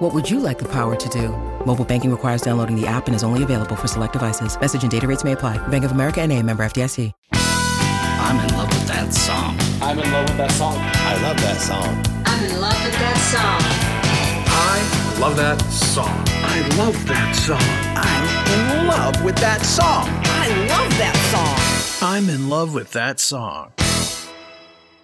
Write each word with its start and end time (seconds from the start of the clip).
What 0.00 0.14
would 0.14 0.30
you 0.30 0.40
like 0.40 0.58
the 0.58 0.68
power 0.68 0.96
to 0.96 1.08
do? 1.10 1.28
Mobile 1.66 1.84
banking 1.84 2.10
requires 2.10 2.40
downloading 2.40 2.74
the 2.74 2.86
app 2.86 3.06
and 3.06 3.14
is 3.14 3.22
only 3.22 3.42
available 3.42 3.76
for 3.76 3.86
select 3.86 4.14
devices. 4.14 4.58
Message 4.58 4.80
and 4.82 4.90
data 4.90 5.06
rates 5.06 5.24
may 5.24 5.32
apply. 5.32 5.58
Bank 5.68 5.84
of 5.84 5.92
America 5.92 6.22
and 6.22 6.32
a 6.32 6.42
member 6.42 6.62
FDIC. 6.62 7.12
I'm 7.32 8.48
in 8.48 8.56
love 8.56 8.68
with 8.68 8.86
that 8.88 9.12
song. 9.12 9.58
I'm 9.82 9.98
in 9.98 10.10
love 10.10 10.26
with 10.26 10.38
that 10.38 10.50
song. 10.52 10.78
I 10.78 11.20
love 11.20 11.36
that 11.42 11.60
song. 11.60 12.02
I'm 12.24 12.44
in 12.44 12.60
love 12.62 12.82
with 12.82 12.98
that 12.98 13.18
song. 13.28 13.60
I 14.48 15.20
love 15.20 15.36
that 15.36 15.60
song. 15.70 16.24
I 16.44 16.76
love 16.78 17.06
that 17.06 17.36
song. 17.36 17.60
I'm 17.94 18.80
in 18.80 18.86
love 18.88 19.22
with 19.22 19.36
that 19.36 19.60
song. 19.60 20.08
I 20.24 20.48
love 20.70 20.90
that 20.96 21.16
song. 22.00 22.08
I'm 22.08 22.30
in 22.30 22.48
love 22.48 22.72
with 22.72 22.92
that 22.92 23.20
song. 23.20 23.72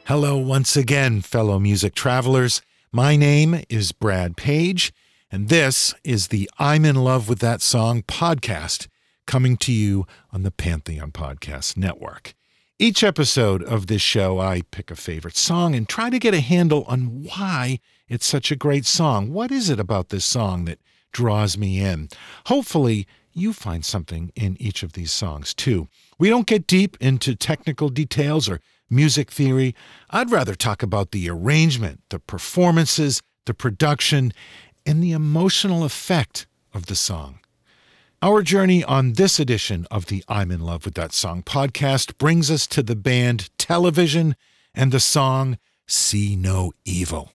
Hello, 0.06 0.38
once 0.38 0.74
again, 0.74 1.20
fellow 1.20 1.58
music 1.58 1.94
travelers. 1.94 2.62
My 2.96 3.14
name 3.14 3.60
is 3.68 3.92
Brad 3.92 4.38
Page, 4.38 4.90
and 5.30 5.50
this 5.50 5.94
is 6.02 6.28
the 6.28 6.48
I'm 6.58 6.86
in 6.86 6.96
Love 6.96 7.28
with 7.28 7.40
That 7.40 7.60
Song 7.60 8.00
podcast 8.00 8.88
coming 9.26 9.58
to 9.58 9.70
you 9.70 10.06
on 10.32 10.44
the 10.44 10.50
Pantheon 10.50 11.12
Podcast 11.12 11.76
Network. 11.76 12.32
Each 12.78 13.04
episode 13.04 13.62
of 13.62 13.88
this 13.88 14.00
show, 14.00 14.40
I 14.40 14.62
pick 14.70 14.90
a 14.90 14.96
favorite 14.96 15.36
song 15.36 15.74
and 15.74 15.86
try 15.86 16.08
to 16.08 16.18
get 16.18 16.32
a 16.32 16.40
handle 16.40 16.84
on 16.84 17.24
why 17.24 17.80
it's 18.08 18.24
such 18.24 18.50
a 18.50 18.56
great 18.56 18.86
song. 18.86 19.30
What 19.30 19.52
is 19.52 19.68
it 19.68 19.78
about 19.78 20.08
this 20.08 20.24
song 20.24 20.64
that 20.64 20.78
draws 21.12 21.58
me 21.58 21.80
in? 21.80 22.08
Hopefully, 22.46 23.06
you 23.30 23.52
find 23.52 23.84
something 23.84 24.32
in 24.34 24.56
each 24.58 24.82
of 24.82 24.94
these 24.94 25.12
songs 25.12 25.52
too. 25.52 25.88
We 26.18 26.30
don't 26.30 26.46
get 26.46 26.66
deep 26.66 26.96
into 26.98 27.34
technical 27.34 27.90
details 27.90 28.48
or 28.48 28.62
music 28.90 29.30
theory. 29.30 29.74
I'd 30.10 30.30
rather 30.30 30.54
talk 30.54 30.82
about 30.82 31.10
the 31.10 31.28
arrangement, 31.28 32.00
the 32.10 32.18
performances, 32.18 33.20
the 33.46 33.54
production, 33.54 34.32
and 34.84 35.02
the 35.02 35.12
emotional 35.12 35.84
effect 35.84 36.46
of 36.72 36.86
the 36.86 36.94
song. 36.94 37.40
Our 38.22 38.42
journey 38.42 38.82
on 38.82 39.12
this 39.12 39.38
edition 39.38 39.86
of 39.90 40.06
the 40.06 40.24
I'm 40.28 40.50
in 40.50 40.60
Love 40.60 40.84
with 40.84 40.94
That 40.94 41.12
Song 41.12 41.42
podcast 41.42 42.16
brings 42.18 42.50
us 42.50 42.66
to 42.68 42.82
the 42.82 42.96
band 42.96 43.50
Television 43.58 44.36
and 44.74 44.90
the 44.90 45.00
song 45.00 45.58
See 45.86 46.34
No 46.34 46.72
Evil. 46.84 47.35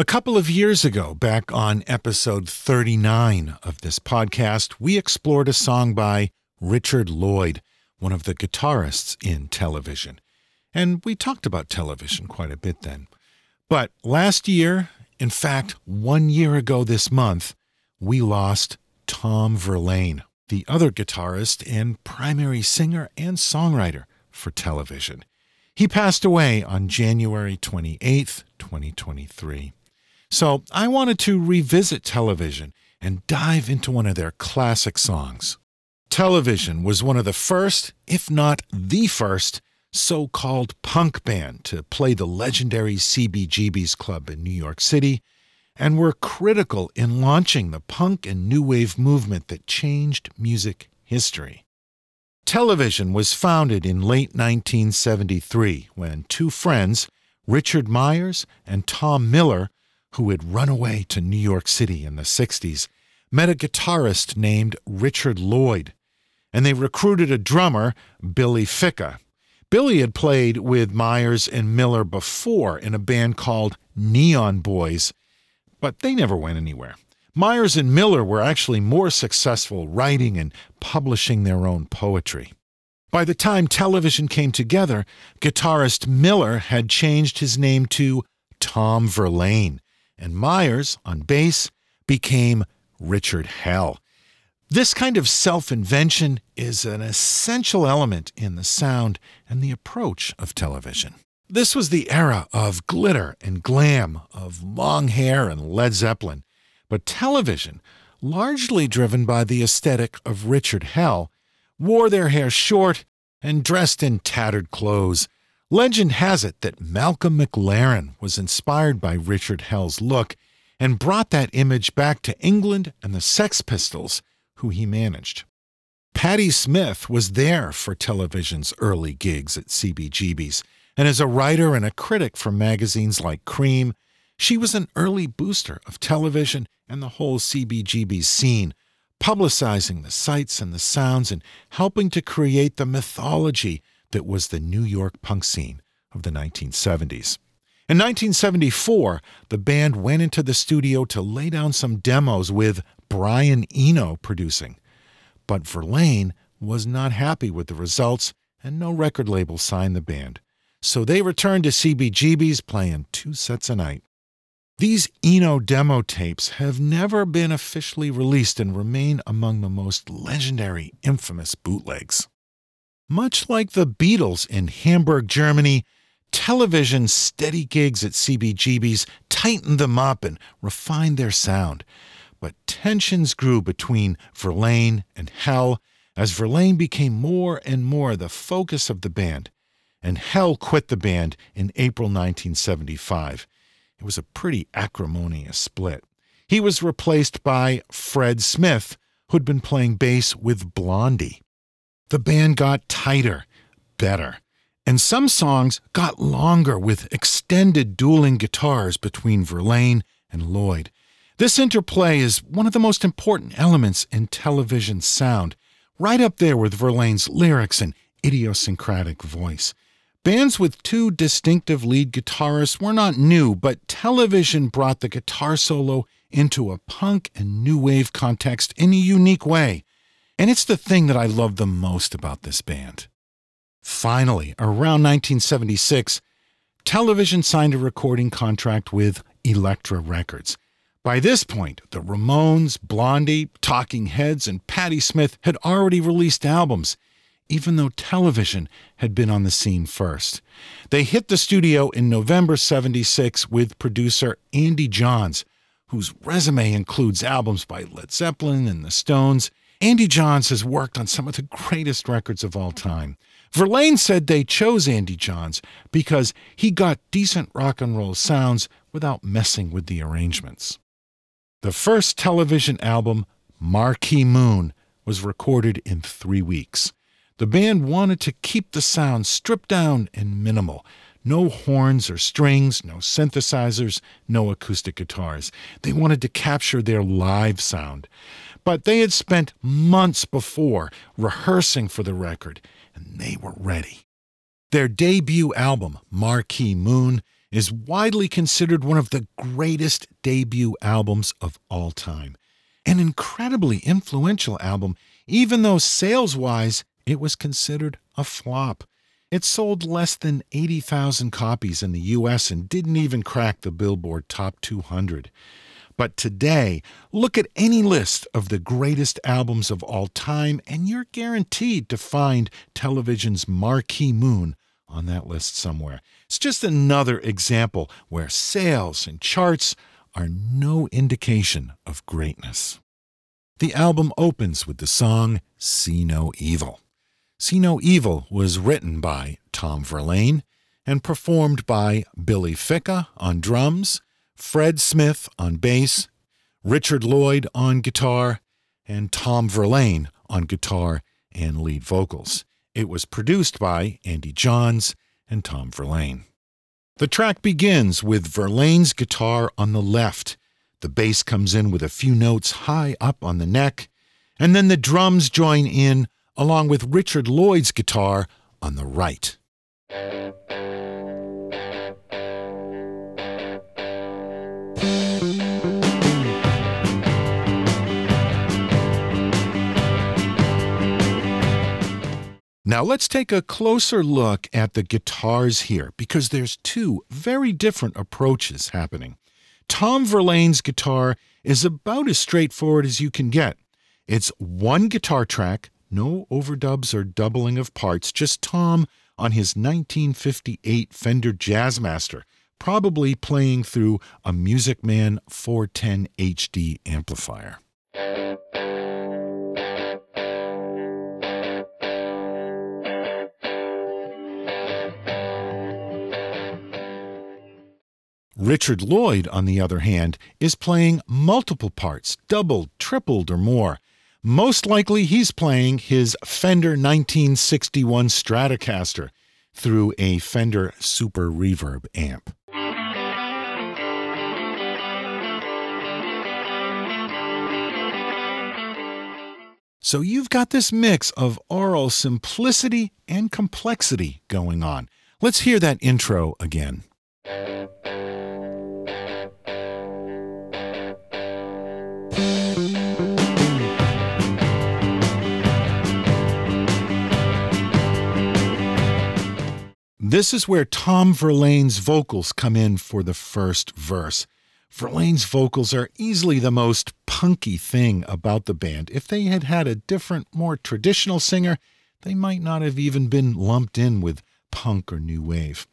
A 0.00 0.04
couple 0.06 0.38
of 0.38 0.48
years 0.48 0.82
ago, 0.82 1.12
back 1.12 1.52
on 1.52 1.84
episode 1.86 2.48
39 2.48 3.58
of 3.62 3.82
this 3.82 3.98
podcast, 3.98 4.76
we 4.80 4.96
explored 4.96 5.46
a 5.46 5.52
song 5.52 5.92
by 5.92 6.30
Richard 6.58 7.10
Lloyd, 7.10 7.60
one 7.98 8.10
of 8.10 8.22
the 8.22 8.34
guitarists 8.34 9.18
in 9.22 9.48
television. 9.48 10.18
And 10.72 11.02
we 11.04 11.14
talked 11.14 11.44
about 11.44 11.68
television 11.68 12.28
quite 12.28 12.50
a 12.50 12.56
bit 12.56 12.80
then. 12.80 13.08
But 13.68 13.90
last 14.02 14.48
year, 14.48 14.88
in 15.18 15.28
fact, 15.28 15.76
one 15.84 16.30
year 16.30 16.54
ago 16.54 16.82
this 16.82 17.12
month, 17.12 17.54
we 18.00 18.22
lost 18.22 18.78
Tom 19.06 19.54
Verlaine, 19.54 20.22
the 20.48 20.64
other 20.66 20.90
guitarist 20.90 21.62
and 21.70 22.02
primary 22.04 22.62
singer 22.62 23.10
and 23.18 23.36
songwriter 23.36 24.04
for 24.30 24.50
television. 24.50 25.26
He 25.74 25.86
passed 25.86 26.24
away 26.24 26.62
on 26.62 26.88
January 26.88 27.58
28th, 27.58 28.44
2023. 28.58 29.74
So 30.30 30.62
I 30.70 30.86
wanted 30.88 31.18
to 31.20 31.44
revisit 31.44 32.04
television 32.04 32.72
and 33.00 33.26
dive 33.26 33.68
into 33.68 33.90
one 33.90 34.06
of 34.06 34.14
their 34.14 34.30
classic 34.32 34.96
songs. 34.98 35.58
Television 36.08 36.82
was 36.82 37.02
one 37.02 37.16
of 37.16 37.24
the 37.24 37.32
first, 37.32 37.92
if 38.06 38.30
not 38.30 38.62
the 38.72 39.06
first, 39.06 39.60
so 39.92 40.28
called 40.28 40.80
punk 40.82 41.24
band 41.24 41.64
to 41.64 41.82
play 41.82 42.14
the 42.14 42.26
legendary 42.26 42.96
CBGB's 42.96 43.94
Club 43.94 44.30
in 44.30 44.42
New 44.42 44.50
York 44.50 44.80
City, 44.80 45.22
and 45.76 45.98
were 45.98 46.12
critical 46.12 46.90
in 46.94 47.20
launching 47.20 47.70
the 47.70 47.80
punk 47.80 48.26
and 48.26 48.48
new 48.48 48.62
wave 48.62 48.98
movement 48.98 49.48
that 49.48 49.66
changed 49.66 50.30
music 50.38 50.90
history. 51.02 51.64
Television 52.44 53.12
was 53.12 53.32
founded 53.32 53.86
in 53.86 54.00
late 54.02 54.30
1973 54.34 55.88
when 55.94 56.24
two 56.28 56.50
friends, 56.50 57.08
Richard 57.46 57.88
Myers 57.88 58.46
and 58.66 58.86
Tom 58.86 59.30
Miller, 59.30 59.70
who 60.14 60.30
had 60.30 60.52
run 60.52 60.68
away 60.68 61.04
to 61.08 61.20
New 61.20 61.36
York 61.36 61.68
City 61.68 62.04
in 62.04 62.16
the 62.16 62.22
60s, 62.22 62.88
met 63.30 63.48
a 63.48 63.54
guitarist 63.54 64.36
named 64.36 64.76
Richard 64.86 65.38
Lloyd, 65.38 65.92
and 66.52 66.66
they 66.66 66.72
recruited 66.72 67.30
a 67.30 67.38
drummer, 67.38 67.94
Billy 68.34 68.64
Ficca. 68.64 69.18
Billy 69.70 70.00
had 70.00 70.14
played 70.14 70.56
with 70.56 70.90
Myers 70.90 71.46
and 71.46 71.76
Miller 71.76 72.02
before 72.02 72.76
in 72.76 72.92
a 72.92 72.98
band 72.98 73.36
called 73.36 73.76
Neon 73.94 74.58
Boys, 74.60 75.12
but 75.80 76.00
they 76.00 76.14
never 76.14 76.36
went 76.36 76.56
anywhere. 76.56 76.96
Myers 77.34 77.76
and 77.76 77.94
Miller 77.94 78.24
were 78.24 78.42
actually 78.42 78.80
more 78.80 79.10
successful 79.10 79.86
writing 79.86 80.36
and 80.36 80.52
publishing 80.80 81.44
their 81.44 81.66
own 81.66 81.86
poetry. 81.86 82.52
By 83.12 83.24
the 83.24 83.34
time 83.34 83.68
television 83.68 84.26
came 84.26 84.50
together, 84.50 85.06
guitarist 85.40 86.06
Miller 86.06 86.58
had 86.58 86.88
changed 86.88 87.38
his 87.38 87.56
name 87.56 87.86
to 87.86 88.24
Tom 88.58 89.08
Verlaine, 89.08 89.80
and 90.20 90.36
Myers, 90.36 90.98
on 91.04 91.20
bass, 91.20 91.70
became 92.06 92.64
Richard 93.00 93.46
Hell. 93.46 93.98
This 94.68 94.94
kind 94.94 95.16
of 95.16 95.28
self 95.28 95.72
invention 95.72 96.38
is 96.54 96.84
an 96.84 97.00
essential 97.00 97.86
element 97.88 98.30
in 98.36 98.54
the 98.54 98.62
sound 98.62 99.18
and 99.48 99.60
the 99.60 99.72
approach 99.72 100.32
of 100.38 100.54
television. 100.54 101.14
This 101.48 101.74
was 101.74 101.88
the 101.88 102.08
era 102.10 102.46
of 102.52 102.86
glitter 102.86 103.34
and 103.40 103.62
glam, 103.64 104.20
of 104.32 104.62
long 104.62 105.08
hair 105.08 105.48
and 105.48 105.60
Led 105.60 105.94
Zeppelin. 105.94 106.44
But 106.88 107.04
television, 107.04 107.80
largely 108.22 108.86
driven 108.86 109.24
by 109.24 109.42
the 109.42 109.62
aesthetic 109.62 110.18
of 110.24 110.46
Richard 110.46 110.84
Hell, 110.84 111.32
wore 111.76 112.08
their 112.08 112.28
hair 112.28 112.50
short 112.50 113.04
and 113.42 113.64
dressed 113.64 114.02
in 114.02 114.20
tattered 114.20 114.70
clothes. 114.70 115.26
Legend 115.72 116.10
has 116.12 116.42
it 116.42 116.60
that 116.62 116.80
Malcolm 116.80 117.38
McLaren 117.38 118.14
was 118.20 118.38
inspired 118.38 119.00
by 119.00 119.12
Richard 119.12 119.60
Hell's 119.60 120.00
look 120.00 120.34
and 120.80 120.98
brought 120.98 121.30
that 121.30 121.48
image 121.52 121.94
back 121.94 122.22
to 122.22 122.36
England 122.40 122.92
and 123.04 123.14
the 123.14 123.20
Sex 123.20 123.62
Pistols, 123.62 124.20
who 124.56 124.70
he 124.70 124.84
managed. 124.84 125.44
Patti 126.12 126.50
Smith 126.50 127.08
was 127.08 127.32
there 127.32 127.70
for 127.70 127.94
television's 127.94 128.74
early 128.78 129.12
gigs 129.12 129.56
at 129.56 129.68
CBGB's, 129.68 130.64
and 130.96 131.06
as 131.06 131.20
a 131.20 131.28
writer 131.28 131.76
and 131.76 131.84
a 131.84 131.92
critic 131.92 132.36
for 132.36 132.50
magazines 132.50 133.20
like 133.20 133.44
Creem, 133.44 133.92
she 134.36 134.58
was 134.58 134.74
an 134.74 134.88
early 134.96 135.28
booster 135.28 135.78
of 135.86 136.00
television 136.00 136.66
and 136.88 137.00
the 137.00 137.10
whole 137.10 137.38
CBGB 137.38 138.24
scene, 138.24 138.74
publicizing 139.20 140.02
the 140.02 140.10
sights 140.10 140.60
and 140.60 140.72
the 140.72 140.80
sounds 140.80 141.30
and 141.30 141.44
helping 141.68 142.10
to 142.10 142.20
create 142.20 142.74
the 142.74 142.86
mythology 142.86 143.84
that 144.12 144.26
was 144.26 144.48
the 144.48 144.60
New 144.60 144.82
York 144.82 145.20
punk 145.22 145.44
scene 145.44 145.82
of 146.12 146.22
the 146.22 146.30
1970s. 146.30 147.38
In 147.88 147.98
1974, 147.98 149.20
the 149.48 149.58
band 149.58 149.96
went 149.96 150.22
into 150.22 150.42
the 150.42 150.54
studio 150.54 151.04
to 151.06 151.20
lay 151.20 151.50
down 151.50 151.72
some 151.72 151.98
demos 151.98 152.52
with 152.52 152.82
Brian 153.08 153.64
Eno 153.74 154.16
producing. 154.22 154.76
But 155.48 155.66
Verlaine 155.66 156.32
was 156.60 156.86
not 156.86 157.10
happy 157.10 157.50
with 157.50 157.66
the 157.66 157.74
results, 157.74 158.32
and 158.62 158.78
no 158.78 158.92
record 158.92 159.28
label 159.28 159.58
signed 159.58 159.96
the 159.96 160.00
band. 160.00 160.40
So 160.80 161.04
they 161.04 161.20
returned 161.20 161.64
to 161.64 161.70
CBGB's 161.70 162.60
playing 162.60 163.06
two 163.12 163.34
sets 163.34 163.68
a 163.68 163.76
night. 163.76 164.02
These 164.78 165.10
Eno 165.22 165.58
demo 165.58 166.00
tapes 166.00 166.50
have 166.50 166.80
never 166.80 167.26
been 167.26 167.52
officially 167.52 168.10
released 168.10 168.58
and 168.58 168.74
remain 168.74 169.20
among 169.26 169.60
the 169.60 169.68
most 169.68 170.08
legendary, 170.08 170.92
infamous 171.02 171.54
bootlegs. 171.54 172.29
Much 173.12 173.48
like 173.48 173.72
the 173.72 173.88
Beatles 173.88 174.48
in 174.48 174.68
Hamburg, 174.68 175.26
Germany, 175.26 175.84
television's 176.30 177.12
steady 177.12 177.64
gigs 177.64 178.04
at 178.04 178.12
CBGB's 178.12 179.04
tightened 179.28 179.80
them 179.80 179.98
up 179.98 180.24
and 180.24 180.38
refined 180.62 181.16
their 181.16 181.32
sound. 181.32 181.84
But 182.38 182.54
tensions 182.68 183.34
grew 183.34 183.62
between 183.62 184.16
Verlaine 184.32 185.02
and 185.16 185.28
Hell 185.28 185.82
as 186.16 186.30
Verlaine 186.30 186.76
became 186.76 187.12
more 187.14 187.60
and 187.66 187.84
more 187.84 188.14
the 188.14 188.28
focus 188.28 188.88
of 188.88 189.00
the 189.00 189.10
band, 189.10 189.50
and 190.00 190.16
Hell 190.16 190.54
quit 190.56 190.86
the 190.86 190.96
band 190.96 191.36
in 191.52 191.72
April 191.74 192.06
1975. 192.06 193.48
It 193.98 194.04
was 194.04 194.18
a 194.18 194.22
pretty 194.22 194.68
acrimonious 194.72 195.58
split. 195.58 196.04
He 196.46 196.60
was 196.60 196.80
replaced 196.80 197.42
by 197.42 197.82
Fred 197.90 198.40
Smith, 198.40 198.96
who'd 199.30 199.44
been 199.44 199.60
playing 199.60 199.96
bass 199.96 200.36
with 200.36 200.74
Blondie. 200.74 201.42
The 202.10 202.18
band 202.18 202.56
got 202.56 202.88
tighter, 202.88 203.44
better, 203.96 204.38
and 204.84 205.00
some 205.00 205.28
songs 205.28 205.80
got 205.92 206.18
longer 206.18 206.76
with 206.76 207.06
extended 207.12 207.96
dueling 207.96 208.36
guitars 208.36 208.96
between 208.96 209.44
Verlaine 209.44 210.02
and 210.32 210.48
Lloyd. 210.48 210.90
This 211.38 211.56
interplay 211.56 212.18
is 212.18 212.42
one 212.42 212.66
of 212.66 212.72
the 212.72 212.80
most 212.80 213.04
important 213.04 213.56
elements 213.56 214.08
in 214.10 214.26
television 214.26 215.00
sound, 215.00 215.54
right 216.00 216.20
up 216.20 216.38
there 216.38 216.56
with 216.56 216.74
Verlaine's 216.74 217.28
lyrics 217.28 217.80
and 217.80 217.94
idiosyncratic 218.26 219.22
voice. 219.22 219.72
Bands 220.24 220.58
with 220.58 220.82
two 220.82 221.12
distinctive 221.12 221.84
lead 221.84 222.10
guitarists 222.12 222.82
were 222.82 222.92
not 222.92 223.18
new, 223.18 223.54
but 223.54 223.86
television 223.86 224.66
brought 224.66 224.98
the 224.98 225.08
guitar 225.08 225.56
solo 225.56 226.06
into 226.28 226.72
a 226.72 226.78
punk 226.78 227.30
and 227.36 227.62
new 227.62 227.78
wave 227.78 228.12
context 228.12 228.74
in 228.76 228.92
a 228.92 228.96
unique 228.96 229.46
way. 229.46 229.84
And 230.40 230.48
it's 230.48 230.64
the 230.64 230.78
thing 230.78 231.06
that 231.08 231.18
I 231.18 231.26
love 231.26 231.56
the 231.56 231.66
most 231.66 232.14
about 232.14 232.44
this 232.44 232.62
band. 232.62 233.08
Finally, 233.82 234.54
around 234.58 235.02
1976, 235.02 236.22
television 236.86 237.42
signed 237.42 237.74
a 237.74 237.78
recording 237.78 238.30
contract 238.30 238.90
with 238.90 239.22
Elektra 239.44 239.98
Records. 240.00 240.56
By 241.04 241.20
this 241.20 241.44
point, 241.44 241.82
the 241.90 242.00
Ramones, 242.00 242.78
Blondie, 242.82 243.50
Talking 243.60 244.06
Heads, 244.06 244.48
and 244.48 244.66
Patti 244.66 244.98
Smith 244.98 245.36
had 245.42 245.58
already 245.62 246.00
released 246.00 246.46
albums 246.46 246.96
even 247.50 247.76
though 247.76 247.90
television 247.90 248.66
had 248.96 249.14
been 249.14 249.28
on 249.28 249.42
the 249.42 249.50
scene 249.50 249.84
first. 249.84 250.40
They 250.90 251.02
hit 251.02 251.28
the 251.28 251.36
studio 251.36 251.90
in 251.90 252.08
November 252.08 252.56
76 252.56 253.50
with 253.50 253.78
producer 253.78 254.38
Andy 254.54 254.88
Johns, 254.88 255.44
whose 255.88 256.14
resume 256.24 256.72
includes 256.72 257.24
albums 257.24 257.66
by 257.66 257.82
Led 257.82 258.10
Zeppelin 258.12 258.68
and 258.68 258.84
the 258.84 258.90
Stones. 258.90 259.50
Andy 259.82 260.06
Johns 260.06 260.50
has 260.50 260.62
worked 260.62 260.98
on 260.98 261.06
some 261.06 261.26
of 261.26 261.36
the 261.36 261.42
greatest 261.42 262.06
records 262.06 262.44
of 262.44 262.54
all 262.54 262.70
time. 262.70 263.16
Verlaine 263.52 263.96
said 263.96 264.26
they 264.26 264.44
chose 264.44 264.86
Andy 264.86 265.16
Johns 265.16 265.62
because 265.90 266.34
he 266.54 266.70
got 266.70 267.00
decent 267.10 267.50
rock 267.54 267.80
and 267.80 267.96
roll 267.96 268.14
sounds 268.14 268.68
without 268.92 269.24
messing 269.24 269.70
with 269.70 269.86
the 269.86 270.02
arrangements. 270.02 270.78
The 271.62 271.72
first 271.72 272.18
television 272.18 272.78
album, 272.82 273.24
Marquee 273.58 274.24
Moon, 274.24 274.74
was 275.06 275.24
recorded 275.24 275.80
in 275.86 276.02
three 276.02 276.42
weeks. 276.42 276.92
The 277.38 277.46
band 277.46 277.88
wanted 277.88 278.20
to 278.20 278.32
keep 278.32 278.72
the 278.72 278.82
sound 278.82 279.26
stripped 279.26 279.70
down 279.70 280.10
and 280.12 280.44
minimal. 280.44 280.84
No 281.24 281.48
horns 281.48 282.10
or 282.10 282.16
strings, 282.16 282.84
no 282.84 282.94
synthesizers, 282.96 284.00
no 284.28 284.50
acoustic 284.50 284.96
guitars. 284.96 285.50
They 285.82 285.92
wanted 285.92 286.22
to 286.22 286.28
capture 286.28 286.80
their 286.80 287.02
live 287.02 287.60
sound. 287.60 288.08
But 288.64 288.84
they 288.84 289.00
had 289.00 289.12
spent 289.12 289.54
months 289.62 290.24
before 290.24 290.90
rehearsing 291.16 291.88
for 291.88 292.02
the 292.02 292.14
record, 292.14 292.60
and 292.94 293.18
they 293.18 293.36
were 293.40 293.54
ready. 293.56 294.00
Their 294.72 294.88
debut 294.88 295.52
album, 295.54 295.98
Marquee 296.10 296.74
Moon, 296.74 297.22
is 297.50 297.72
widely 297.72 298.28
considered 298.28 298.84
one 298.84 298.98
of 298.98 299.10
the 299.10 299.26
greatest 299.36 300.06
debut 300.22 300.76
albums 300.80 301.34
of 301.40 301.58
all 301.68 301.90
time. 301.90 302.36
An 302.86 303.00
incredibly 303.00 303.78
influential 303.78 304.56
album, 304.60 304.96
even 305.26 305.62
though 305.62 305.78
sales 305.78 306.36
wise, 306.36 306.84
it 307.06 307.18
was 307.20 307.34
considered 307.34 307.98
a 308.16 308.24
flop. 308.24 308.84
It 309.30 309.44
sold 309.44 309.84
less 309.84 310.16
than 310.16 310.42
80,000 310.52 311.30
copies 311.30 311.82
in 311.82 311.92
the 311.92 312.00
US 312.00 312.50
and 312.50 312.68
didn't 312.68 312.96
even 312.96 313.22
crack 313.22 313.60
the 313.60 313.70
Billboard 313.70 314.28
Top 314.28 314.60
200. 314.60 315.30
But 316.00 316.16
today, 316.16 316.80
look 317.12 317.36
at 317.36 317.48
any 317.54 317.82
list 317.82 318.26
of 318.32 318.48
the 318.48 318.58
greatest 318.58 319.20
albums 319.22 319.70
of 319.70 319.82
all 319.82 320.06
time, 320.06 320.62
and 320.66 320.88
you're 320.88 321.04
guaranteed 321.12 321.90
to 321.90 321.98
find 321.98 322.48
television's 322.74 323.46
Marquee 323.46 324.14
Moon 324.14 324.56
on 324.88 325.04
that 325.04 325.26
list 325.26 325.58
somewhere. 325.58 326.00
It's 326.24 326.38
just 326.38 326.64
another 326.64 327.18
example 327.18 327.90
where 328.08 328.30
sales 328.30 329.06
and 329.06 329.20
charts 329.20 329.76
are 330.14 330.26
no 330.26 330.88
indication 330.90 331.74
of 331.84 332.06
greatness. 332.06 332.80
The 333.58 333.74
album 333.74 334.14
opens 334.16 334.66
with 334.66 334.78
the 334.78 334.86
song 334.86 335.42
See 335.58 336.06
No 336.06 336.32
Evil. 336.38 336.80
See 337.38 337.60
No 337.60 337.78
Evil 337.82 338.26
was 338.30 338.58
written 338.58 339.02
by 339.02 339.36
Tom 339.52 339.84
Verlaine 339.84 340.44
and 340.86 341.04
performed 341.04 341.66
by 341.66 342.04
Billy 342.24 342.54
Ficca 342.54 343.08
on 343.18 343.42
drums, 343.42 344.00
Fred 344.40 344.80
Smith 344.80 345.28
on 345.38 345.56
bass, 345.56 346.08
Richard 346.64 347.04
Lloyd 347.04 347.46
on 347.54 347.80
guitar, 347.80 348.40
and 348.86 349.12
Tom 349.12 349.48
Verlaine 349.48 350.08
on 350.28 350.42
guitar 350.42 351.02
and 351.32 351.60
lead 351.60 351.84
vocals. 351.84 352.44
It 352.74 352.88
was 352.88 353.04
produced 353.04 353.58
by 353.58 353.98
Andy 354.04 354.32
Johns 354.32 354.96
and 355.28 355.44
Tom 355.44 355.70
Verlaine. 355.70 356.24
The 356.96 357.06
track 357.06 357.42
begins 357.42 358.02
with 358.02 358.26
Verlaine's 358.26 358.92
guitar 358.92 359.52
on 359.56 359.72
the 359.72 359.82
left. 359.82 360.36
The 360.80 360.88
bass 360.88 361.22
comes 361.22 361.54
in 361.54 361.70
with 361.70 361.82
a 361.82 361.88
few 361.88 362.14
notes 362.14 362.52
high 362.52 362.96
up 363.00 363.22
on 363.22 363.38
the 363.38 363.46
neck, 363.46 363.88
and 364.38 364.56
then 364.56 364.68
the 364.68 364.76
drums 364.76 365.30
join 365.30 365.66
in 365.66 366.08
along 366.36 366.68
with 366.68 366.84
Richard 366.84 367.28
Lloyd's 367.28 367.72
guitar 367.72 368.26
on 368.62 368.74
the 368.74 368.86
right. 368.86 369.36
Now 382.70 382.84
let's 382.84 383.08
take 383.08 383.32
a 383.32 383.42
closer 383.42 384.04
look 384.04 384.46
at 384.52 384.74
the 384.74 384.84
guitars 384.84 385.62
here 385.62 385.92
because 385.96 386.28
there's 386.28 386.56
two 386.58 387.02
very 387.10 387.52
different 387.52 387.96
approaches 387.96 388.68
happening. 388.68 389.16
Tom 389.68 390.06
Verlaine's 390.06 390.60
guitar 390.60 391.16
is 391.42 391.64
about 391.64 392.08
as 392.08 392.16
straightforward 392.20 392.86
as 392.86 393.00
you 393.00 393.10
can 393.10 393.28
get. 393.28 393.56
It's 394.06 394.30
one 394.38 394.86
guitar 394.86 395.26
track, 395.26 395.70
no 395.90 396.28
overdubs 396.30 396.94
or 396.94 397.02
doubling 397.02 397.58
of 397.58 397.74
parts, 397.74 398.12
just 398.12 398.40
Tom 398.40 398.86
on 399.18 399.32
his 399.32 399.56
1958 399.56 400.94
Fender 400.94 401.32
Jazzmaster, 401.32 402.22
probably 402.60 403.16
playing 403.16 403.64
through 403.64 403.98
a 404.24 404.32
Music 404.32 404.84
Man 404.84 405.18
410 405.28 406.06
HD 406.16 406.78
amplifier. 406.86 407.58
Richard 418.40 418.80
Lloyd, 418.80 419.28
on 419.28 419.44
the 419.44 419.60
other 419.60 419.80
hand, 419.80 420.16
is 420.40 420.54
playing 420.54 421.02
multiple 421.06 421.68
parts, 421.68 422.16
doubled, 422.26 422.70
tripled, 422.78 423.30
or 423.30 423.36
more. 423.36 423.78
Most 424.22 424.64
likely, 424.64 425.04
he's 425.04 425.30
playing 425.30 425.76
his 425.76 426.16
Fender 426.24 426.70
1961 426.70 428.08
Stratocaster 428.08 429.10
through 429.52 429.92
a 429.98 430.18
Fender 430.20 430.72
Super 430.78 431.30
Reverb 431.30 431.84
amp. 431.94 432.34
So 439.80 440.00
you've 440.00 440.30
got 440.30 440.48
this 440.48 440.72
mix 440.72 441.10
of 441.10 441.38
aural 441.50 441.90
simplicity 441.90 442.92
and 443.06 443.30
complexity 443.30 444.22
going 444.28 444.62
on. 444.62 444.88
Let's 445.20 445.40
hear 445.40 445.58
that 445.58 445.76
intro 445.82 446.36
again. 446.40 446.84
This 460.10 460.34
is 460.34 460.48
where 460.48 460.64
Tom 460.64 461.14
Verlaine's 461.14 461.78
vocals 461.78 462.32
come 462.32 462.56
in 462.56 462.78
for 462.78 463.04
the 463.04 463.14
first 463.14 463.76
verse. 463.76 464.26
Verlaine's 464.68 465.24
vocals 465.24 465.72
are 465.72 465.88
easily 465.98 466.40
the 466.40 466.50
most 466.50 466.92
punky 467.06 467.56
thing 467.56 468.04
about 468.08 468.46
the 468.46 468.52
band. 468.52 468.90
If 468.92 469.06
they 469.06 469.22
had 469.26 469.44
had 469.44 469.68
a 469.68 469.76
different, 469.76 470.26
more 470.34 470.56
traditional 470.56 471.20
singer, 471.20 471.58
they 472.02 472.16
might 472.16 472.42
not 472.42 472.60
have 472.60 472.76
even 472.76 473.06
been 473.06 473.34
lumped 473.34 473.78
in 473.78 474.00
with 474.00 474.20
punk 474.50 474.92
or 474.92 474.98
new 474.98 475.22
wave. 475.22 475.68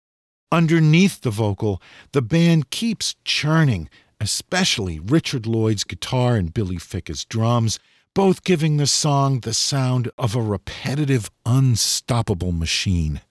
Underneath 0.51 1.21
the 1.21 1.31
vocal, 1.31 1.81
the 2.11 2.21
band 2.21 2.69
keeps 2.69 3.15
churning, 3.23 3.89
especially 4.21 4.99
Richard 4.99 5.47
Lloyd's 5.47 5.83
guitar 5.83 6.35
and 6.35 6.53
Billy 6.53 6.77
Ficca's 6.77 7.25
drums, 7.25 7.79
both 8.13 8.43
giving 8.43 8.77
the 8.77 8.85
song 8.85 9.39
the 9.39 9.55
sound 9.55 10.11
of 10.15 10.35
a 10.35 10.41
repetitive, 10.43 11.31
unstoppable 11.43 12.51
machine. 12.51 13.21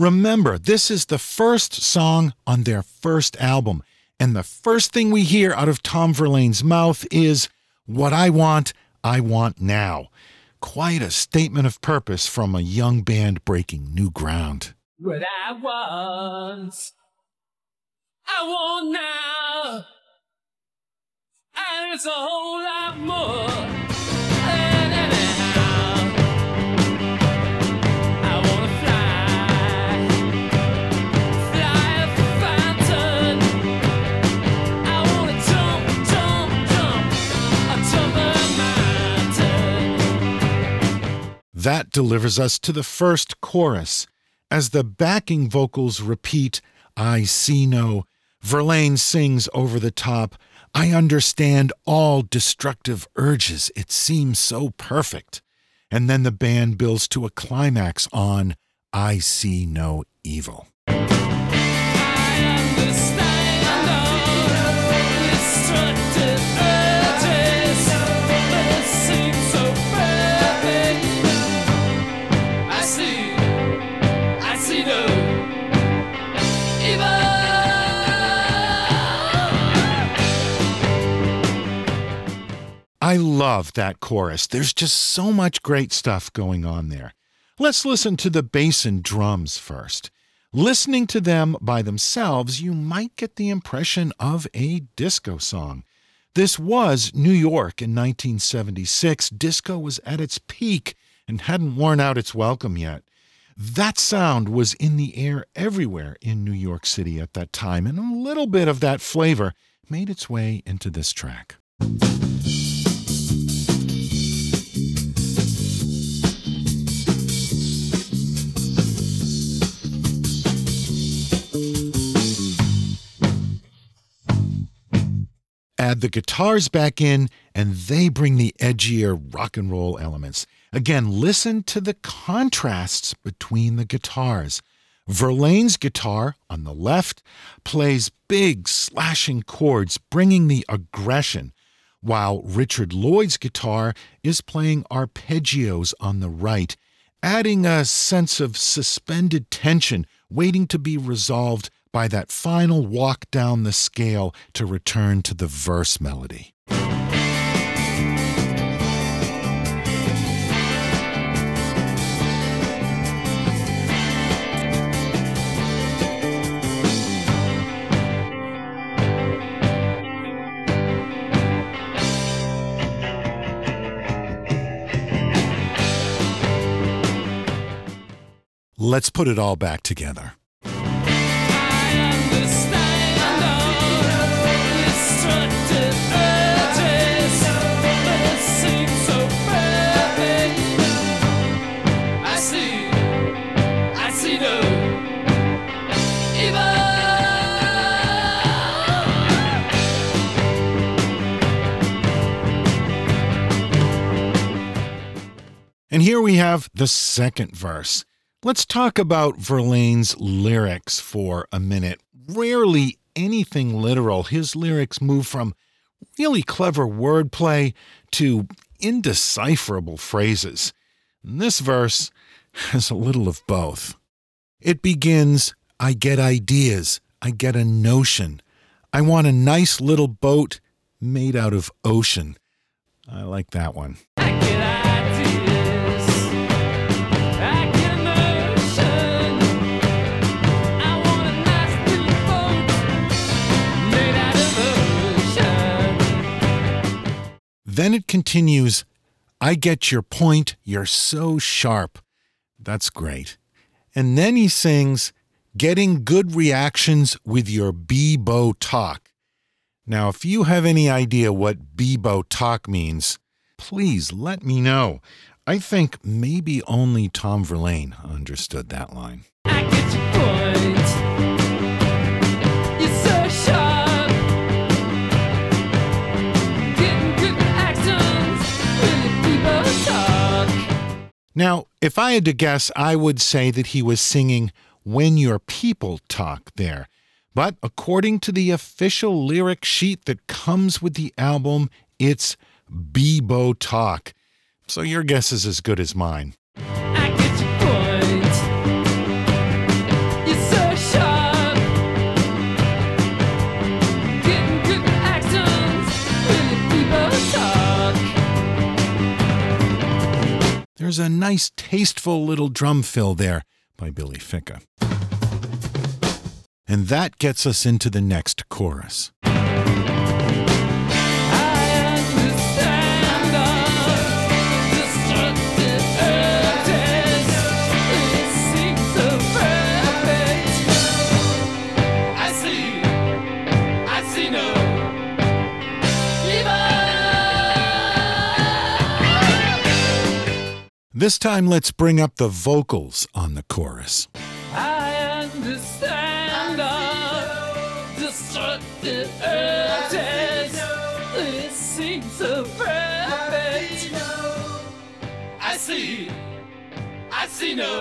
Remember, 0.00 0.56
this 0.56 0.90
is 0.90 1.04
the 1.04 1.18
first 1.18 1.74
song 1.74 2.32
on 2.46 2.62
their 2.62 2.82
first 2.82 3.36
album, 3.38 3.82
and 4.18 4.34
the 4.34 4.42
first 4.42 4.94
thing 4.94 5.10
we 5.10 5.24
hear 5.24 5.52
out 5.52 5.68
of 5.68 5.82
Tom 5.82 6.14
Verlaine's 6.14 6.64
mouth 6.64 7.06
is, 7.10 7.50
What 7.84 8.14
I 8.14 8.30
want, 8.30 8.72
I 9.04 9.20
want 9.20 9.60
now. 9.60 10.08
Quite 10.58 11.02
a 11.02 11.10
statement 11.10 11.66
of 11.66 11.82
purpose 11.82 12.26
from 12.26 12.54
a 12.54 12.62
young 12.62 13.02
band 13.02 13.44
breaking 13.44 13.92
new 13.92 14.10
ground. 14.10 14.72
What 14.96 15.22
I 15.46 15.52
want, 15.52 16.92
I 18.26 18.42
want 18.42 18.92
now, 18.92 19.84
and 21.56 21.92
it's 21.92 22.06
a 22.06 22.10
whole 22.10 22.64
lot 22.64 22.98
more. 22.98 23.39
Delivers 41.92 42.38
us 42.38 42.58
to 42.60 42.72
the 42.72 42.82
first 42.82 43.40
chorus. 43.40 44.06
As 44.50 44.70
the 44.70 44.84
backing 44.84 45.48
vocals 45.48 46.00
repeat, 46.00 46.60
I 46.96 47.24
see 47.24 47.66
no, 47.66 48.04
Verlaine 48.42 48.96
sings 48.96 49.48
over 49.52 49.78
the 49.78 49.90
top, 49.90 50.36
I 50.74 50.92
understand 50.92 51.72
all 51.84 52.22
destructive 52.22 53.08
urges. 53.16 53.70
It 53.76 53.90
seems 53.90 54.38
so 54.38 54.70
perfect. 54.70 55.42
And 55.90 56.08
then 56.08 56.22
the 56.22 56.30
band 56.30 56.78
builds 56.78 57.08
to 57.08 57.26
a 57.26 57.30
climax 57.30 58.08
on 58.12 58.56
I 58.92 59.18
see 59.18 59.66
no 59.66 60.04
evil. 60.22 60.69
I 83.10 83.16
love 83.16 83.72
that 83.72 83.98
chorus. 83.98 84.46
There's 84.46 84.72
just 84.72 84.96
so 84.96 85.32
much 85.32 85.64
great 85.64 85.92
stuff 85.92 86.32
going 86.32 86.64
on 86.64 86.90
there. 86.90 87.12
Let's 87.58 87.84
listen 87.84 88.16
to 88.18 88.30
the 88.30 88.44
bass 88.44 88.84
and 88.84 89.02
drums 89.02 89.58
first. 89.58 90.12
Listening 90.52 91.08
to 91.08 91.20
them 91.20 91.56
by 91.60 91.82
themselves, 91.82 92.62
you 92.62 92.72
might 92.72 93.16
get 93.16 93.34
the 93.34 93.48
impression 93.48 94.12
of 94.20 94.46
a 94.54 94.82
disco 94.94 95.38
song. 95.38 95.82
This 96.36 96.56
was 96.56 97.10
New 97.12 97.32
York 97.32 97.82
in 97.82 97.96
1976. 97.96 99.30
Disco 99.30 99.76
was 99.76 99.98
at 100.06 100.20
its 100.20 100.38
peak 100.46 100.94
and 101.26 101.40
hadn't 101.40 101.74
worn 101.74 101.98
out 101.98 102.16
its 102.16 102.32
welcome 102.32 102.78
yet. 102.78 103.02
That 103.56 103.98
sound 103.98 104.48
was 104.48 104.74
in 104.74 104.96
the 104.96 105.16
air 105.16 105.46
everywhere 105.56 106.14
in 106.20 106.44
New 106.44 106.52
York 106.52 106.86
City 106.86 107.18
at 107.18 107.34
that 107.34 107.52
time, 107.52 107.88
and 107.88 107.98
a 107.98 108.02
little 108.02 108.46
bit 108.46 108.68
of 108.68 108.78
that 108.78 109.00
flavor 109.00 109.52
made 109.88 110.08
its 110.08 110.30
way 110.30 110.62
into 110.64 110.90
this 110.90 111.12
track. 111.12 111.56
Add 125.80 126.02
the 126.02 126.10
guitars 126.10 126.68
back 126.68 127.00
in, 127.00 127.30
and 127.54 127.74
they 127.74 128.10
bring 128.10 128.36
the 128.36 128.54
edgier 128.60 129.18
rock 129.34 129.56
and 129.56 129.70
roll 129.70 129.98
elements. 129.98 130.46
Again, 130.74 131.10
listen 131.10 131.62
to 131.64 131.80
the 131.80 131.94
contrasts 131.94 133.14
between 133.14 133.76
the 133.76 133.86
guitars. 133.86 134.60
Verlaine's 135.08 135.78
guitar 135.78 136.36
on 136.50 136.64
the 136.64 136.74
left 136.74 137.22
plays 137.64 138.10
big 138.28 138.68
slashing 138.68 139.42
chords, 139.42 139.96
bringing 139.96 140.48
the 140.48 140.66
aggression, 140.68 141.54
while 142.02 142.42
Richard 142.42 142.92
Lloyd's 142.92 143.38
guitar 143.38 143.94
is 144.22 144.42
playing 144.42 144.84
arpeggios 144.90 145.94
on 145.98 146.20
the 146.20 146.28
right, 146.28 146.76
adding 147.22 147.64
a 147.64 147.86
sense 147.86 148.38
of 148.38 148.58
suspended 148.58 149.50
tension 149.50 150.06
waiting 150.28 150.66
to 150.66 150.78
be 150.78 150.98
resolved 150.98 151.70
by 151.92 152.08
that 152.08 152.30
final 152.30 152.86
walk 152.86 153.30
down 153.30 153.64
the 153.64 153.72
scale 153.72 154.34
to 154.54 154.66
return 154.66 155.22
to 155.22 155.34
the 155.34 155.46
verse 155.46 156.00
melody. 156.00 156.54
Let's 178.82 179.10
put 179.10 179.28
it 179.28 179.38
all 179.38 179.56
back 179.56 179.82
together. 179.82 180.39
And 206.00 206.06
here 206.06 206.22
we 206.22 206.36
have 206.36 206.70
the 206.72 206.86
second 206.86 207.54
verse. 207.54 208.06
Let's 208.42 208.64
talk 208.64 208.98
about 208.98 209.36
Verlaine's 209.36 210.18
lyrics 210.18 210.98
for 210.98 211.46
a 211.52 211.60
minute. 211.60 212.00
Rarely 212.26 212.96
anything 213.14 213.82
literal. 213.82 214.22
His 214.22 214.56
lyrics 214.56 215.02
move 215.02 215.26
from 215.26 215.54
really 216.18 216.42
clever 216.42 216.86
wordplay 216.86 217.74
to 218.12 218.48
indecipherable 218.80 219.98
phrases. 219.98 220.72
And 221.22 221.38
this 221.38 221.60
verse 221.60 222.10
has 222.70 222.88
a 222.88 222.94
little 222.94 223.28
of 223.28 223.42
both. 223.46 223.94
It 224.58 224.80
begins 224.80 225.54
I 225.78 225.92
get 225.92 226.18
ideas, 226.18 227.02
I 227.20 227.30
get 227.30 227.56
a 227.56 227.64
notion. 227.66 228.40
I 228.90 229.02
want 229.02 229.26
a 229.26 229.32
nice 229.32 229.82
little 229.82 230.08
boat 230.08 230.60
made 230.98 231.36
out 231.36 231.52
of 231.52 231.70
ocean. 231.84 232.38
I 233.06 233.24
like 233.24 233.50
that 233.50 233.74
one. 233.74 233.98
Then 247.80 247.94
it 247.94 248.06
continues, 248.06 248.84
I 249.40 249.54
get 249.54 249.90
your 249.90 250.02
point, 250.02 250.54
you're 250.62 250.84
so 250.84 251.38
sharp. 251.38 251.98
That's 252.58 252.90
great. 252.90 253.38
And 253.94 254.18
then 254.18 254.36
he 254.36 254.48
sings, 254.48 255.14
Getting 255.56 256.04
good 256.04 256.36
reactions 256.36 257.16
with 257.24 257.48
your 257.48 257.72
Bebo 257.72 258.52
talk. 258.60 259.10
Now, 259.86 260.10
if 260.10 260.26
you 260.26 260.42
have 260.42 260.66
any 260.66 260.90
idea 260.90 261.32
what 261.32 261.74
Bebo 261.74 262.24
talk 262.28 262.68
means, 262.68 263.18
please 263.56 264.12
let 264.12 264.44
me 264.44 264.60
know. 264.60 265.00
I 265.46 265.58
think 265.58 266.04
maybe 266.04 266.62
only 266.64 267.08
Tom 267.08 267.42
Verlaine 267.42 267.96
understood 268.04 268.68
that 268.68 268.92
line. 268.92 269.24
Now, 281.40 281.68
if 281.80 281.98
I 281.98 282.12
had 282.12 282.26
to 282.26 282.34
guess, 282.34 282.70
I 282.76 282.96
would 282.96 283.18
say 283.18 283.50
that 283.50 283.68
he 283.68 283.80
was 283.80 283.98
singing 283.98 284.52
When 284.84 285.16
Your 285.16 285.38
People 285.38 285.98
Talk 286.06 286.50
there. 286.56 286.86
But 287.34 287.56
according 287.62 288.20
to 288.20 288.30
the 288.30 288.50
official 288.50 289.24
lyric 289.24 289.64
sheet 289.64 290.04
that 290.04 290.26
comes 290.26 290.82
with 290.82 290.96
the 290.96 291.14
album, 291.16 291.70
it's 291.98 292.36
Bebo 292.70 293.58
Talk. 293.58 294.12
So 294.66 294.82
your 294.82 295.02
guess 295.02 295.32
is 295.32 295.46
as 295.46 295.62
good 295.62 295.80
as 295.80 295.94
mine. 295.94 296.34
There's 310.90 310.98
a 310.98 311.08
nice, 311.08 311.52
tasteful 311.56 312.26
little 312.26 312.48
drum 312.48 312.82
fill 312.82 313.14
there 313.14 313.44
by 313.76 313.90
Billy 313.90 314.18
Ficca. 314.18 314.60
And 316.66 316.88
that 316.88 317.16
gets 317.18 317.46
us 317.46 317.64
into 317.64 317.90
the 317.90 318.00
next 318.00 318.48
chorus. 318.48 319.12
This 341.00 341.18
time, 341.18 341.46
let's 341.46 341.72
bring 341.72 341.98
up 341.98 342.16
the 342.16 342.28
vocals 342.28 343.08
on 343.14 343.32
the 343.32 343.42
chorus. 343.44 344.06
I 344.52 345.30
understand 345.32 346.60
our 346.60 347.98
destructive 347.98 349.10
urges. 349.26 350.60
It 351.16 351.52
seems 351.52 352.04
so 352.12 352.44
perfect. 352.44 353.94
I 355.40 355.56
see, 355.56 356.10
I 357.10 357.26
see 357.28 357.54
no 357.54 357.80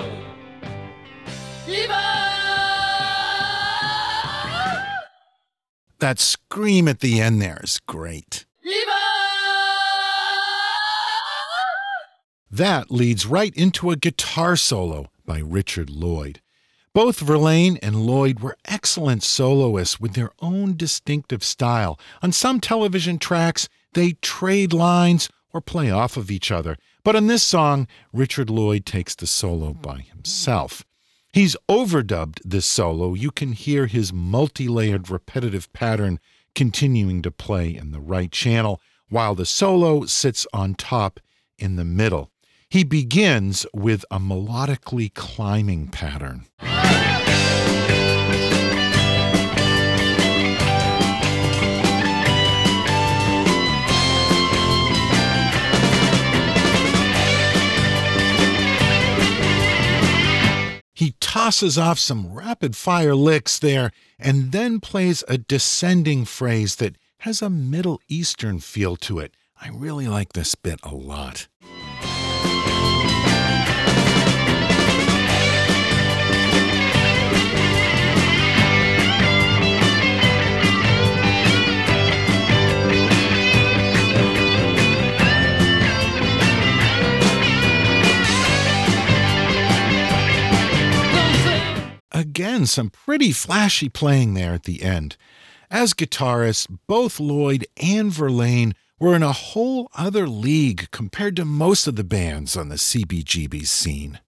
evil. 1.67 1.95
That 5.99 6.19
scream 6.19 6.87
at 6.87 7.01
the 7.01 7.19
end 7.19 7.41
there 7.41 7.59
is 7.65 7.81
great. 7.85 8.45
Evil. 8.63 9.18
That 12.51 12.89
leads 12.89 13.27
right 13.27 13.53
into 13.55 13.91
a 13.91 13.95
guitar 13.95 14.55
solo 14.55 15.11
by 15.23 15.39
Richard 15.39 15.89
Lloyd. 15.89 16.41
Both 16.93 17.19
Verlaine 17.19 17.77
and 17.83 18.07
Lloyd 18.07 18.39
were 18.39 18.57
excellent 18.65 19.21
soloists 19.21 19.99
with 19.99 20.13
their 20.13 20.31
own 20.39 20.75
distinctive 20.75 21.43
style. 21.43 21.99
On 22.23 22.31
some 22.31 22.59
television 22.59 23.19
tracks, 23.19 23.69
they 23.93 24.13
trade 24.21 24.73
lines 24.73 25.29
or 25.53 25.61
play 25.61 25.91
off 25.91 26.17
of 26.17 26.31
each 26.31 26.51
other. 26.51 26.75
But 27.03 27.15
on 27.15 27.27
this 27.27 27.43
song, 27.43 27.87
Richard 28.11 28.49
Lloyd 28.49 28.85
takes 28.85 29.13
the 29.13 29.27
solo 29.27 29.73
by 29.73 29.99
himself. 29.99 30.83
He's 31.31 31.55
overdubbed 31.69 32.39
this 32.43 32.65
solo. 32.65 33.13
You 33.13 33.29
can 33.29 33.53
hear 33.53 33.85
his 33.85 34.11
multi 34.11 34.67
layered 34.67 35.11
repetitive 35.11 35.71
pattern 35.73 36.19
continuing 36.55 37.21
to 37.21 37.29
play 37.29 37.75
in 37.75 37.91
the 37.91 38.01
right 38.01 38.31
channel, 38.31 38.81
while 39.09 39.35
the 39.35 39.45
solo 39.45 40.05
sits 40.05 40.47
on 40.51 40.73
top 40.73 41.19
in 41.59 41.75
the 41.75 41.85
middle. 41.85 42.31
He 42.71 42.83
begins 42.83 43.65
with 43.73 44.05
a 44.11 44.19
melodically 44.19 45.11
climbing 45.11 45.87
pattern. 45.87 46.45
He 60.93 61.15
tosses 61.19 61.79
off 61.79 61.97
some 61.97 62.31
rapid 62.31 62.75
fire 62.75 63.15
licks 63.15 63.57
there 63.57 63.91
and 64.19 64.51
then 64.51 64.79
plays 64.79 65.23
a 65.27 65.39
descending 65.39 66.23
phrase 66.23 66.75
that 66.75 66.97
has 67.19 67.41
a 67.41 67.49
Middle 67.49 67.99
Eastern 68.07 68.59
feel 68.59 68.95
to 68.97 69.17
it. 69.17 69.33
I 69.59 69.69
really 69.69 70.07
like 70.07 70.33
this 70.33 70.53
bit 70.53 70.79
a 70.83 70.93
lot. 70.93 71.47
Some 92.65 92.89
pretty 92.89 93.31
flashy 93.31 93.89
playing 93.89 94.33
there 94.33 94.53
at 94.53 94.63
the 94.63 94.83
end. 94.83 95.17
As 95.71 95.93
guitarists, 95.93 96.67
both 96.87 97.19
Lloyd 97.19 97.65
and 97.77 98.11
Verlaine 98.11 98.73
were 98.99 99.15
in 99.15 99.23
a 99.23 99.31
whole 99.31 99.89
other 99.95 100.27
league 100.27 100.89
compared 100.91 101.35
to 101.37 101.45
most 101.45 101.87
of 101.87 101.95
the 101.95 102.03
bands 102.03 102.57
on 102.57 102.69
the 102.69 102.75
CBGB 102.75 103.65
scene. 103.65 104.19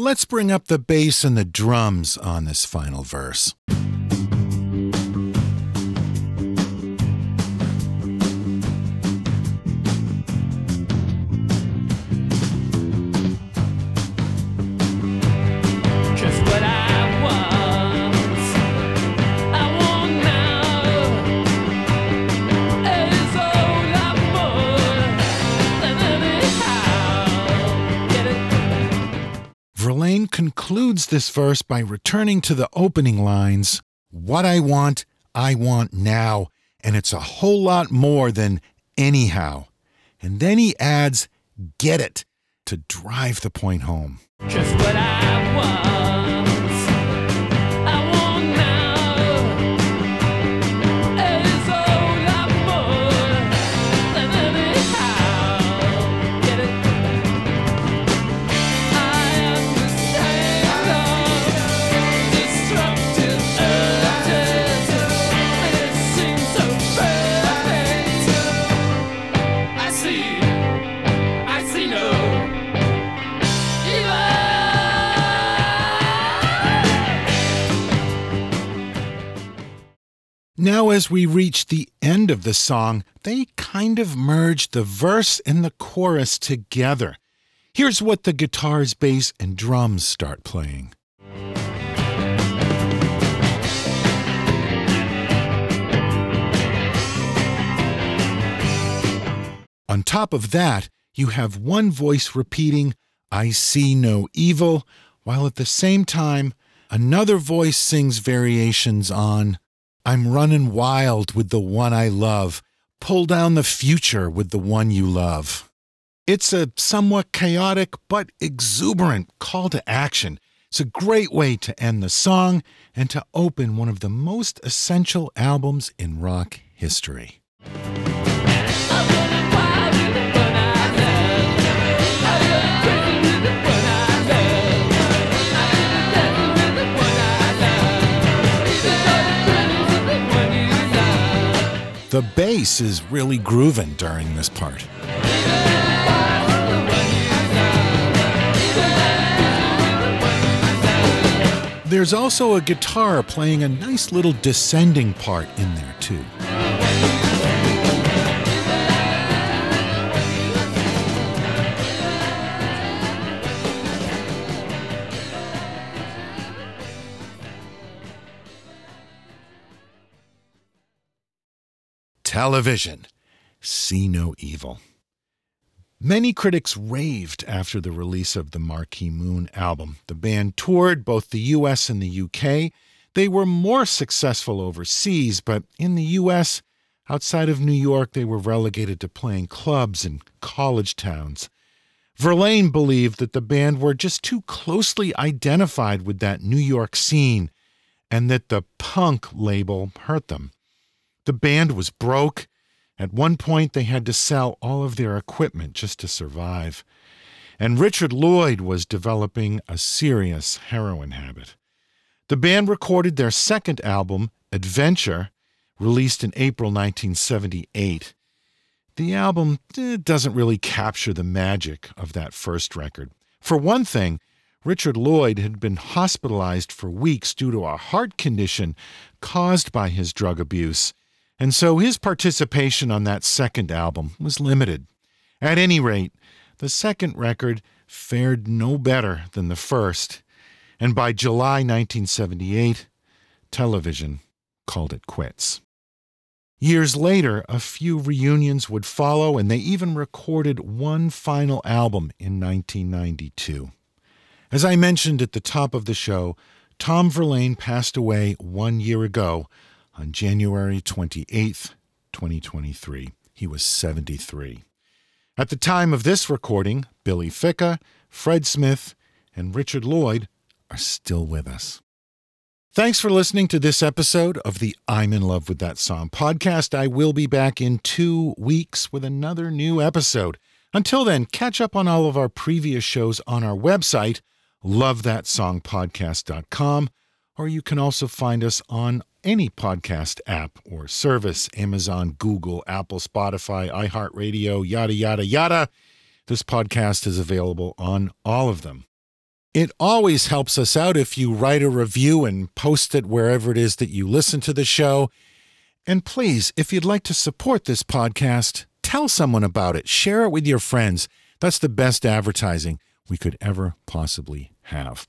Let's 0.00 0.24
bring 0.24 0.52
up 0.52 0.68
the 0.68 0.78
bass 0.78 1.24
and 1.24 1.36
the 1.36 1.44
drums 1.44 2.16
on 2.16 2.44
this 2.44 2.64
final 2.64 3.02
verse. 3.02 3.56
This 31.08 31.30
verse 31.30 31.62
by 31.62 31.80
returning 31.80 32.40
to 32.42 32.54
the 32.54 32.68
opening 32.72 33.22
lines 33.22 33.82
What 34.10 34.44
I 34.44 34.60
want, 34.60 35.04
I 35.34 35.54
want 35.54 35.92
now, 35.92 36.48
and 36.80 36.96
it's 36.96 37.12
a 37.12 37.20
whole 37.20 37.62
lot 37.62 37.90
more 37.90 38.32
than 38.32 38.60
anyhow. 38.96 39.66
And 40.22 40.40
then 40.40 40.58
he 40.58 40.78
adds, 40.78 41.28
Get 41.78 42.00
it, 42.00 42.24
to 42.66 42.78
drive 42.88 43.40
the 43.40 43.50
point 43.50 43.82
home. 43.82 44.20
Just 44.46 44.74
what 44.76 44.96
I 44.96 45.56
want. 45.56 45.97
Now, 80.70 80.90
as 80.90 81.10
we 81.10 81.24
reach 81.24 81.68
the 81.68 81.88
end 82.02 82.30
of 82.30 82.42
the 82.42 82.52
song, 82.52 83.02
they 83.22 83.46
kind 83.56 83.98
of 83.98 84.18
merge 84.18 84.68
the 84.68 84.82
verse 84.82 85.40
and 85.46 85.64
the 85.64 85.70
chorus 85.70 86.38
together. 86.38 87.16
Here's 87.72 88.02
what 88.02 88.24
the 88.24 88.34
guitars, 88.34 88.92
bass, 88.92 89.32
and 89.40 89.56
drums 89.56 90.06
start 90.06 90.44
playing. 90.44 90.92
On 99.88 100.02
top 100.02 100.34
of 100.34 100.50
that, 100.50 100.90
you 101.14 101.28
have 101.28 101.56
one 101.56 101.90
voice 101.90 102.34
repeating, 102.34 102.94
I 103.32 103.52
see 103.52 103.94
no 103.94 104.28
evil, 104.34 104.86
while 105.22 105.46
at 105.46 105.54
the 105.54 105.64
same 105.64 106.04
time, 106.04 106.52
another 106.90 107.38
voice 107.38 107.78
sings 107.78 108.18
variations 108.18 109.10
on, 109.10 109.58
I'm 110.04 110.28
running 110.28 110.72
wild 110.72 111.34
with 111.34 111.50
the 111.50 111.60
one 111.60 111.92
I 111.92 112.08
love. 112.08 112.62
Pull 113.00 113.26
down 113.26 113.54
the 113.54 113.62
future 113.62 114.28
with 114.30 114.50
the 114.50 114.58
one 114.58 114.90
you 114.90 115.06
love. 115.06 115.70
It's 116.26 116.52
a 116.52 116.70
somewhat 116.76 117.32
chaotic 117.32 117.94
but 118.08 118.30
exuberant 118.40 119.30
call 119.38 119.68
to 119.70 119.88
action. 119.88 120.38
It's 120.68 120.80
a 120.80 120.84
great 120.84 121.32
way 121.32 121.56
to 121.56 121.82
end 121.82 122.02
the 122.02 122.10
song 122.10 122.62
and 122.94 123.08
to 123.10 123.24
open 123.32 123.76
one 123.76 123.88
of 123.88 124.00
the 124.00 124.10
most 124.10 124.60
essential 124.62 125.32
albums 125.36 125.92
in 125.98 126.20
rock 126.20 126.60
history. 126.74 127.40
The 142.10 142.22
bass 142.22 142.80
is 142.80 143.02
really 143.10 143.36
grooving 143.36 143.92
during 143.98 144.34
this 144.34 144.48
part. 144.48 144.82
There's 151.84 152.14
also 152.14 152.54
a 152.54 152.62
guitar 152.62 153.22
playing 153.22 153.62
a 153.62 153.68
nice 153.68 154.10
little 154.10 154.32
descending 154.40 155.12
part 155.12 155.48
in 155.58 155.74
there, 155.74 155.94
too. 156.00 156.24
Television. 172.38 173.04
See 173.60 174.06
no 174.06 174.32
evil. 174.38 174.78
Many 176.00 176.32
critics 176.32 176.76
raved 176.76 177.42
after 177.48 177.80
the 177.80 177.90
release 177.90 178.36
of 178.36 178.52
the 178.52 178.60
Marquee 178.60 179.10
Moon 179.10 179.50
album. 179.54 179.96
The 180.06 180.14
band 180.14 180.56
toured 180.56 181.04
both 181.04 181.30
the 181.30 181.40
US 181.56 181.90
and 181.90 182.00
the 182.00 182.20
UK. 182.22 182.70
They 183.14 183.26
were 183.26 183.44
more 183.44 183.84
successful 183.84 184.60
overseas, 184.60 185.40
but 185.40 185.64
in 185.80 185.96
the 185.96 186.04
US, 186.20 186.62
outside 187.10 187.48
of 187.48 187.58
New 187.58 187.72
York, 187.72 188.12
they 188.12 188.24
were 188.24 188.38
relegated 188.38 189.00
to 189.00 189.08
playing 189.08 189.48
clubs 189.48 190.04
and 190.04 190.22
college 190.40 190.94
towns. 190.94 191.50
Verlaine 192.14 192.70
believed 192.70 193.18
that 193.18 193.32
the 193.32 193.40
band 193.40 193.80
were 193.80 193.94
just 193.94 194.22
too 194.22 194.42
closely 194.42 195.12
identified 195.16 196.02
with 196.02 196.20
that 196.20 196.40
New 196.40 196.56
York 196.56 196.94
scene 196.94 197.50
and 198.12 198.30
that 198.30 198.48
the 198.48 198.62
punk 198.78 199.26
label 199.34 199.90
hurt 200.02 200.28
them. 200.28 200.52
The 201.28 201.34
band 201.34 201.72
was 201.72 201.90
broke. 201.90 202.48
At 202.98 203.12
one 203.12 203.36
point, 203.36 203.74
they 203.74 203.82
had 203.82 204.06
to 204.06 204.14
sell 204.14 204.56
all 204.62 204.82
of 204.82 204.96
their 204.96 205.14
equipment 205.18 205.74
just 205.74 205.98
to 205.98 206.08
survive. 206.08 206.82
And 207.58 207.78
Richard 207.78 208.14
Lloyd 208.14 208.62
was 208.62 208.86
developing 208.86 209.60
a 209.68 209.76
serious 209.76 210.56
heroin 210.56 211.10
habit. 211.10 211.54
The 212.28 212.38
band 212.38 212.70
recorded 212.70 213.16
their 213.16 213.30
second 213.30 213.82
album, 213.84 214.30
Adventure, 214.52 215.28
released 215.78 216.24
in 216.24 216.32
April 216.34 216.70
1978. 216.70 218.14
The 218.96 219.12
album 219.12 219.58
eh, 219.76 219.98
doesn't 220.02 220.32
really 220.32 220.56
capture 220.56 221.12
the 221.12 221.24
magic 221.24 221.90
of 221.94 222.14
that 222.14 222.32
first 222.32 222.74
record. 222.74 223.12
For 223.38 223.58
one 223.58 223.84
thing, 223.84 224.18
Richard 224.64 224.96
Lloyd 224.96 225.38
had 225.38 225.60
been 225.60 225.76
hospitalized 225.76 226.72
for 226.72 226.88
weeks 226.88 227.34
due 227.34 227.50
to 227.50 227.66
a 227.66 227.76
heart 227.76 228.16
condition 228.16 228.74
caused 229.20 229.72
by 229.72 229.90
his 229.90 230.14
drug 230.14 230.40
abuse, 230.40 230.94
and 231.38 231.54
so 231.54 231.78
his 231.78 231.98
participation 231.98 232.90
on 232.90 233.04
that 233.04 233.24
second 233.24 233.70
album 233.70 234.12
was 234.18 234.40
limited. 234.40 234.86
At 235.40 235.58
any 235.58 235.78
rate, 235.78 236.12
the 236.58 236.68
second 236.68 237.16
record 237.16 237.62
fared 237.86 238.48
no 238.48 238.76
better 238.76 239.24
than 239.32 239.48
the 239.48 239.56
first, 239.56 240.22
and 240.80 240.94
by 240.94 241.12
July 241.12 241.58
1978, 241.58 242.88
television 243.50 244.20
called 244.66 244.92
it 244.92 245.06
quits. 245.06 245.60
Years 246.60 246.96
later, 246.96 247.44
a 247.48 247.60
few 247.60 247.98
reunions 247.98 248.68
would 248.68 248.84
follow, 248.84 249.38
and 249.38 249.48
they 249.48 249.58
even 249.58 249.94
recorded 249.94 250.58
one 250.58 251.08
final 251.08 251.62
album 251.64 252.10
in 252.18 252.40
1992. 252.40 253.70
As 254.50 254.64
I 254.64 254.74
mentioned 254.74 255.22
at 255.22 255.32
the 255.32 255.40
top 255.40 255.72
of 255.72 255.84
the 255.84 255.94
show, 255.94 256.36
Tom 256.78 257.10
Verlaine 257.10 257.54
passed 257.54 257.96
away 257.96 258.34
one 258.40 258.80
year 258.80 259.04
ago 259.04 259.46
on 259.98 260.12
January 260.12 260.80
28, 260.80 261.74
2023. 262.12 263.10
He 263.34 263.46
was 263.46 263.62
73. 263.62 264.64
At 265.36 265.50
the 265.50 265.56
time 265.56 265.92
of 265.92 266.04
this 266.04 266.30
recording, 266.30 266.86
Billy 267.04 267.28
Ficca, 267.30 267.78
Fred 268.08 268.46
Smith, 268.46 268.94
and 269.34 269.54
Richard 269.54 269.84
Lloyd 269.84 270.28
are 270.70 270.76
still 270.76 271.26
with 271.26 271.48
us. 271.48 271.82
Thanks 272.74 273.00
for 273.00 273.08
listening 273.10 273.48
to 273.48 273.58
this 273.58 273.82
episode 273.82 274.38
of 274.38 274.60
the 274.60 274.74
I'm 274.86 275.12
in 275.12 275.22
Love 275.22 275.48
with 275.48 275.58
That 275.58 275.78
Song 275.78 276.10
podcast. 276.10 276.78
I 276.78 276.86
will 276.86 277.12
be 277.12 277.26
back 277.26 277.60
in 277.60 277.78
two 277.78 278.36
weeks 278.38 278.92
with 278.92 279.04
another 279.04 279.50
new 279.50 279.82
episode. 279.82 280.38
Until 280.72 281.04
then, 281.04 281.26
catch 281.26 281.60
up 281.60 281.74
on 281.74 281.88
all 281.88 282.06
of 282.06 282.16
our 282.16 282.28
previous 282.28 282.84
shows 282.84 283.20
on 283.26 283.42
our 283.42 283.56
website, 283.56 284.20
lovethatsongpodcast.com, 284.64 286.90
or 287.36 287.48
you 287.48 287.62
can 287.62 287.78
also 287.78 288.06
find 288.06 288.44
us 288.44 288.62
on 288.68 289.02
any 289.24 289.48
podcast 289.48 290.20
app 290.26 290.58
or 290.64 290.88
service 290.88 291.48
Amazon, 291.56 292.16
Google, 292.18 292.64
Apple, 292.66 293.00
Spotify, 293.00 293.70
iHeartRadio, 293.70 294.68
yada, 294.68 294.92
yada, 294.92 295.24
yada. 295.24 295.68
This 296.26 296.42
podcast 296.42 297.06
is 297.06 297.18
available 297.18 297.74
on 297.78 298.10
all 298.24 298.48
of 298.48 298.62
them. 298.62 298.84
It 299.54 299.70
always 299.80 300.26
helps 300.26 300.58
us 300.58 300.76
out 300.76 300.96
if 300.96 301.16
you 301.16 301.32
write 301.32 301.62
a 301.62 301.70
review 301.70 302.24
and 302.24 302.54
post 302.54 302.94
it 302.94 303.06
wherever 303.06 303.50
it 303.50 303.58
is 303.58 303.76
that 303.76 303.88
you 303.88 304.06
listen 304.06 304.40
to 304.42 304.52
the 304.52 304.64
show. 304.64 305.10
And 305.86 306.04
please, 306.04 306.52
if 306.56 306.72
you'd 306.72 306.84
like 306.84 307.02
to 307.04 307.14
support 307.14 307.64
this 307.64 307.82
podcast, 307.82 308.66
tell 308.82 309.08
someone 309.08 309.44
about 309.44 309.74
it. 309.74 309.88
Share 309.88 310.24
it 310.24 310.30
with 310.30 310.46
your 310.46 310.58
friends. 310.58 311.08
That's 311.40 311.58
the 311.58 311.68
best 311.68 312.04
advertising 312.04 312.78
we 313.08 313.16
could 313.16 313.38
ever 313.40 313.74
possibly 313.86 314.52
have. 314.64 315.08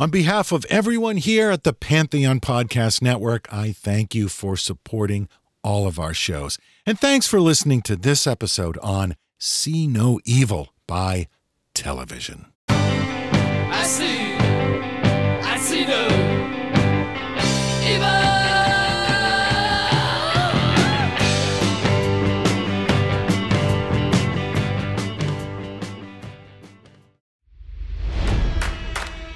On 0.00 0.10
behalf 0.10 0.52
of 0.52 0.64
everyone 0.66 1.16
here 1.16 1.50
at 1.50 1.64
the 1.64 1.72
Pantheon 1.72 2.38
Podcast 2.38 3.02
Network, 3.02 3.52
I 3.52 3.72
thank 3.72 4.14
you 4.14 4.28
for 4.28 4.56
supporting 4.56 5.28
all 5.64 5.88
of 5.88 5.98
our 5.98 6.14
shows. 6.14 6.56
And 6.86 7.00
thanks 7.00 7.26
for 7.26 7.40
listening 7.40 7.82
to 7.82 7.96
this 7.96 8.24
episode 8.24 8.78
on 8.78 9.16
See 9.38 9.88
No 9.88 10.20
Evil 10.24 10.68
by 10.86 11.26
Television. 11.74 12.46
I 12.68 13.82
see, 13.84 14.27